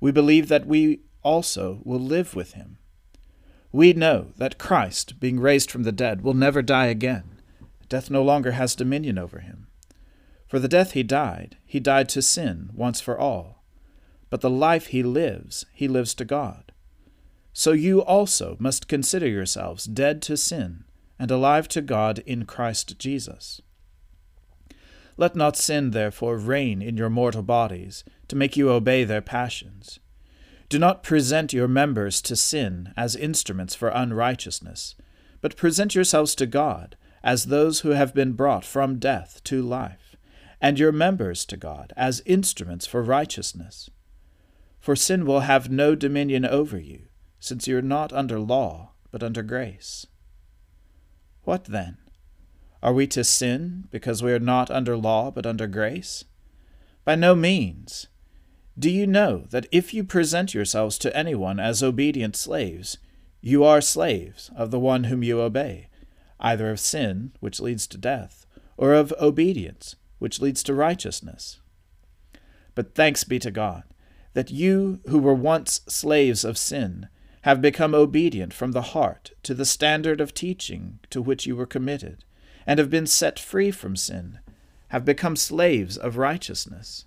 we 0.00 0.12
believe 0.12 0.48
that 0.48 0.66
we 0.66 1.00
also 1.22 1.80
will 1.84 2.00
live 2.00 2.34
with 2.34 2.52
him. 2.52 2.78
We 3.72 3.92
know 3.92 4.28
that 4.36 4.58
Christ, 4.58 5.20
being 5.20 5.40
raised 5.40 5.70
from 5.70 5.82
the 5.82 5.92
dead, 5.92 6.22
will 6.22 6.34
never 6.34 6.62
die 6.62 6.86
again. 6.86 7.40
Death 7.88 8.10
no 8.10 8.22
longer 8.22 8.52
has 8.52 8.74
dominion 8.74 9.18
over 9.18 9.40
him. 9.40 9.66
For 10.46 10.58
the 10.58 10.68
death 10.68 10.92
he 10.92 11.02
died, 11.02 11.56
he 11.66 11.80
died 11.80 12.08
to 12.10 12.22
sin 12.22 12.70
once 12.74 13.00
for 13.00 13.18
all. 13.18 13.62
But 14.30 14.40
the 14.40 14.50
life 14.50 14.88
he 14.88 15.02
lives, 15.02 15.66
he 15.72 15.88
lives 15.88 16.14
to 16.14 16.24
God. 16.24 16.72
So 17.52 17.72
you 17.72 18.02
also 18.02 18.56
must 18.58 18.88
consider 18.88 19.26
yourselves 19.26 19.84
dead 19.84 20.22
to 20.22 20.36
sin 20.36 20.84
and 21.18 21.30
alive 21.30 21.68
to 21.68 21.82
God 21.82 22.20
in 22.20 22.44
Christ 22.44 22.98
Jesus. 22.98 23.60
Let 25.16 25.34
not 25.34 25.56
sin, 25.56 25.90
therefore, 25.90 26.38
reign 26.38 26.80
in 26.80 26.96
your 26.96 27.10
mortal 27.10 27.42
bodies, 27.42 28.04
to 28.28 28.36
make 28.36 28.56
you 28.56 28.70
obey 28.70 29.04
their 29.04 29.20
passions. 29.20 29.98
Do 30.68 30.78
not 30.78 31.02
present 31.02 31.52
your 31.52 31.68
members 31.68 32.20
to 32.22 32.36
sin 32.36 32.92
as 32.96 33.16
instruments 33.16 33.74
for 33.74 33.88
unrighteousness, 33.88 34.94
but 35.40 35.56
present 35.56 35.94
yourselves 35.94 36.34
to 36.36 36.46
God 36.46 36.96
as 37.22 37.46
those 37.46 37.80
who 37.80 37.90
have 37.90 38.14
been 38.14 38.32
brought 38.32 38.64
from 38.64 38.98
death 38.98 39.42
to 39.44 39.62
life, 39.62 40.16
and 40.60 40.78
your 40.78 40.92
members 40.92 41.44
to 41.46 41.56
God 41.56 41.92
as 41.96 42.22
instruments 42.26 42.86
for 42.86 43.02
righteousness. 43.02 43.88
For 44.78 44.94
sin 44.94 45.26
will 45.26 45.40
have 45.40 45.70
no 45.70 45.94
dominion 45.94 46.44
over 46.44 46.78
you, 46.78 47.06
since 47.40 47.66
you 47.66 47.78
are 47.78 47.82
not 47.82 48.12
under 48.12 48.38
law, 48.38 48.92
but 49.10 49.22
under 49.22 49.42
grace. 49.42 50.06
What 51.44 51.64
then? 51.64 51.96
Are 52.82 52.92
we 52.92 53.06
to 53.08 53.24
sin 53.24 53.88
because 53.90 54.22
we 54.22 54.32
are 54.32 54.38
not 54.38 54.70
under 54.70 54.96
law 54.96 55.30
but 55.30 55.46
under 55.46 55.66
grace? 55.66 56.24
By 57.04 57.14
no 57.14 57.34
means. 57.34 58.06
Do 58.78 58.90
you 58.90 59.08
know 59.08 59.46
that 59.50 59.66
if 59.72 59.92
you 59.92 60.04
present 60.04 60.54
yourselves 60.54 60.98
to 60.98 61.16
anyone 61.16 61.58
as 61.58 61.82
obedient 61.82 62.36
slaves, 62.36 62.98
you 63.40 63.64
are 63.64 63.80
slaves 63.80 64.52
of 64.54 64.70
the 64.70 64.78
one 64.78 65.04
whom 65.04 65.24
you 65.24 65.40
obey, 65.40 65.88
either 66.38 66.70
of 66.70 66.78
sin, 66.78 67.32
which 67.40 67.58
leads 67.58 67.88
to 67.88 67.98
death, 67.98 68.46
or 68.76 68.94
of 68.94 69.12
obedience, 69.20 69.96
which 70.20 70.40
leads 70.40 70.62
to 70.62 70.74
righteousness. 70.74 71.60
But 72.76 72.94
thanks 72.94 73.24
be 73.24 73.40
to 73.40 73.50
God, 73.50 73.82
that 74.34 74.52
you 74.52 75.00
who 75.08 75.18
were 75.18 75.34
once 75.34 75.80
slaves 75.88 76.44
of 76.44 76.56
sin 76.56 77.08
have 77.42 77.60
become 77.60 77.94
obedient 77.96 78.54
from 78.54 78.72
the 78.72 78.82
heart 78.82 79.32
to 79.42 79.54
the 79.54 79.64
standard 79.64 80.20
of 80.20 80.34
teaching 80.34 81.00
to 81.10 81.20
which 81.20 81.46
you 81.46 81.56
were 81.56 81.66
committed, 81.66 82.24
and 82.64 82.78
have 82.78 82.90
been 82.90 83.08
set 83.08 83.40
free 83.40 83.72
from 83.72 83.96
sin, 83.96 84.38
have 84.88 85.04
become 85.04 85.34
slaves 85.34 85.96
of 85.96 86.16
righteousness. 86.16 87.06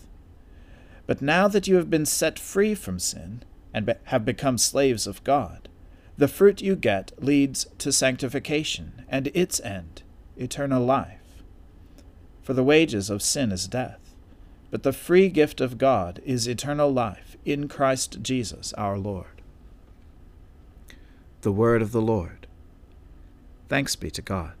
But 1.11 1.21
now 1.21 1.49
that 1.49 1.67
you 1.67 1.75
have 1.75 1.89
been 1.89 2.05
set 2.05 2.39
free 2.39 2.73
from 2.73 2.97
sin 2.97 3.43
and 3.73 3.85
be- 3.85 3.95
have 4.05 4.23
become 4.23 4.57
slaves 4.57 5.05
of 5.05 5.21
God, 5.25 5.67
the 6.17 6.29
fruit 6.29 6.61
you 6.61 6.77
get 6.77 7.11
leads 7.21 7.67
to 7.79 7.91
sanctification, 7.91 9.03
and 9.09 9.27
its 9.33 9.59
end, 9.59 10.03
eternal 10.37 10.85
life. 10.85 11.43
For 12.41 12.53
the 12.53 12.63
wages 12.63 13.09
of 13.09 13.21
sin 13.21 13.51
is 13.51 13.67
death, 13.67 14.15
but 14.69 14.83
the 14.83 14.93
free 14.93 15.27
gift 15.27 15.59
of 15.59 15.77
God 15.77 16.21
is 16.23 16.47
eternal 16.47 16.89
life 16.89 17.35
in 17.43 17.67
Christ 17.67 18.19
Jesus 18.21 18.71
our 18.77 18.97
Lord. 18.97 19.41
The 21.41 21.51
Word 21.51 21.81
of 21.81 21.91
the 21.91 22.01
Lord. 22.01 22.47
Thanks 23.67 23.97
be 23.97 24.09
to 24.11 24.21
God. 24.21 24.60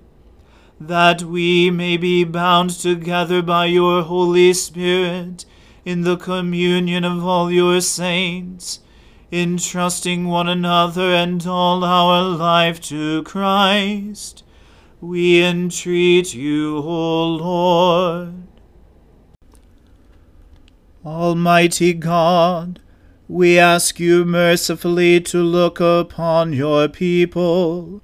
that 0.87 1.21
we 1.21 1.69
may 1.69 1.95
be 1.95 2.23
bound 2.23 2.71
together 2.71 3.41
by 3.41 3.65
your 3.65 4.01
Holy 4.01 4.51
Spirit 4.51 5.45
in 5.85 6.01
the 6.01 6.17
communion 6.17 7.03
of 7.03 7.23
all 7.23 7.51
your 7.51 7.79
saints, 7.81 8.79
entrusting 9.31 10.27
one 10.27 10.49
another 10.49 11.13
and 11.13 11.45
all 11.45 11.83
our 11.83 12.23
life 12.23 12.81
to 12.81 13.21
Christ. 13.23 14.43
We 14.99 15.43
entreat 15.43 16.33
you, 16.33 16.77
O 16.77 17.27
Lord. 17.27 18.33
Almighty 21.05 21.93
God, 21.93 22.79
we 23.27 23.57
ask 23.57 23.99
you 23.99 24.25
mercifully 24.25 25.21
to 25.21 25.43
look 25.43 25.79
upon 25.79 26.53
your 26.53 26.87
people 26.87 28.01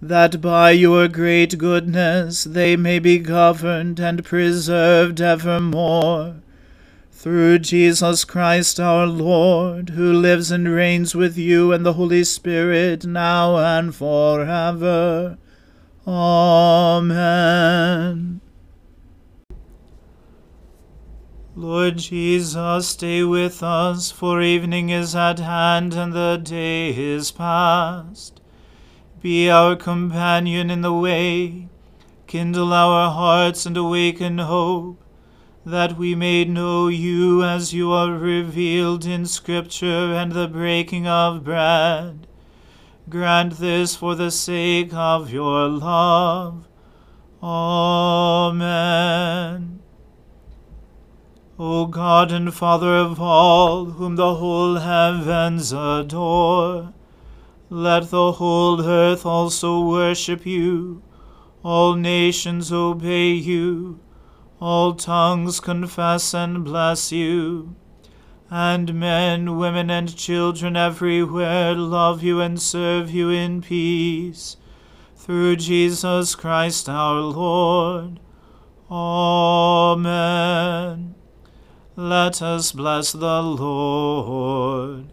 that 0.00 0.40
by 0.40 0.70
your 0.70 1.08
great 1.08 1.58
goodness 1.58 2.44
they 2.44 2.76
may 2.76 2.98
be 2.98 3.18
governed 3.18 3.98
and 3.98 4.24
preserved 4.24 5.20
evermore. 5.20 6.36
Through 7.10 7.58
Jesus 7.60 8.24
Christ 8.24 8.78
our 8.78 9.06
Lord, 9.06 9.90
who 9.90 10.12
lives 10.12 10.52
and 10.52 10.68
reigns 10.68 11.16
with 11.16 11.36
you 11.36 11.72
and 11.72 11.84
the 11.84 11.94
Holy 11.94 12.22
Spirit 12.22 13.04
now 13.04 13.56
and 13.56 13.92
forever. 13.92 15.36
Amen. 16.06 17.20
Lord 21.56 21.98
Jesus, 21.98 22.86
stay 22.86 23.24
with 23.24 23.64
us, 23.64 24.12
for 24.12 24.40
evening 24.40 24.90
is 24.90 25.16
at 25.16 25.40
hand 25.40 25.92
and 25.94 26.12
the 26.12 26.40
day 26.40 26.96
is 26.96 27.32
past. 27.32 28.40
Be 29.20 29.50
our 29.50 29.74
companion 29.74 30.70
in 30.70 30.82
the 30.82 30.92
way, 30.92 31.68
kindle 32.28 32.72
our 32.72 33.10
hearts 33.10 33.66
and 33.66 33.76
awaken 33.76 34.38
hope, 34.38 35.02
that 35.66 35.98
we 35.98 36.14
may 36.14 36.44
know 36.44 36.86
you 36.86 37.42
as 37.42 37.74
you 37.74 37.90
are 37.90 38.12
revealed 38.12 39.04
in 39.04 39.26
Scripture 39.26 40.14
and 40.14 40.30
the 40.30 40.46
breaking 40.46 41.08
of 41.08 41.42
bread. 41.42 42.28
Grant 43.08 43.58
this 43.58 43.96
for 43.96 44.14
the 44.14 44.30
sake 44.30 44.94
of 44.94 45.32
your 45.32 45.68
love. 45.68 46.68
Amen. 47.42 48.60
O 51.58 51.86
God 51.86 52.30
and 52.30 52.54
Father 52.54 52.94
of 52.94 53.20
all, 53.20 53.86
whom 53.86 54.14
the 54.14 54.36
whole 54.36 54.76
heavens 54.76 55.72
adore, 55.72 56.92
let 57.70 58.10
the 58.10 58.32
whole 58.32 58.80
earth 58.82 59.26
also 59.26 59.86
worship 59.86 60.46
you, 60.46 61.02
all 61.62 61.94
nations 61.94 62.72
obey 62.72 63.30
you, 63.32 64.00
all 64.60 64.94
tongues 64.94 65.60
confess 65.60 66.32
and 66.32 66.64
bless 66.64 67.12
you, 67.12 67.76
and 68.50 68.94
men, 68.94 69.58
women, 69.58 69.90
and 69.90 70.16
children 70.16 70.76
everywhere 70.76 71.74
love 71.74 72.22
you 72.22 72.40
and 72.40 72.60
serve 72.60 73.10
you 73.10 73.28
in 73.28 73.60
peace, 73.60 74.56
through 75.14 75.56
Jesus 75.56 76.34
Christ 76.34 76.88
our 76.88 77.20
Lord. 77.20 78.18
Amen. 78.90 80.14
Let 81.94 82.40
us 82.40 82.72
bless 82.72 83.12
the 83.12 83.42
Lord. 83.42 85.12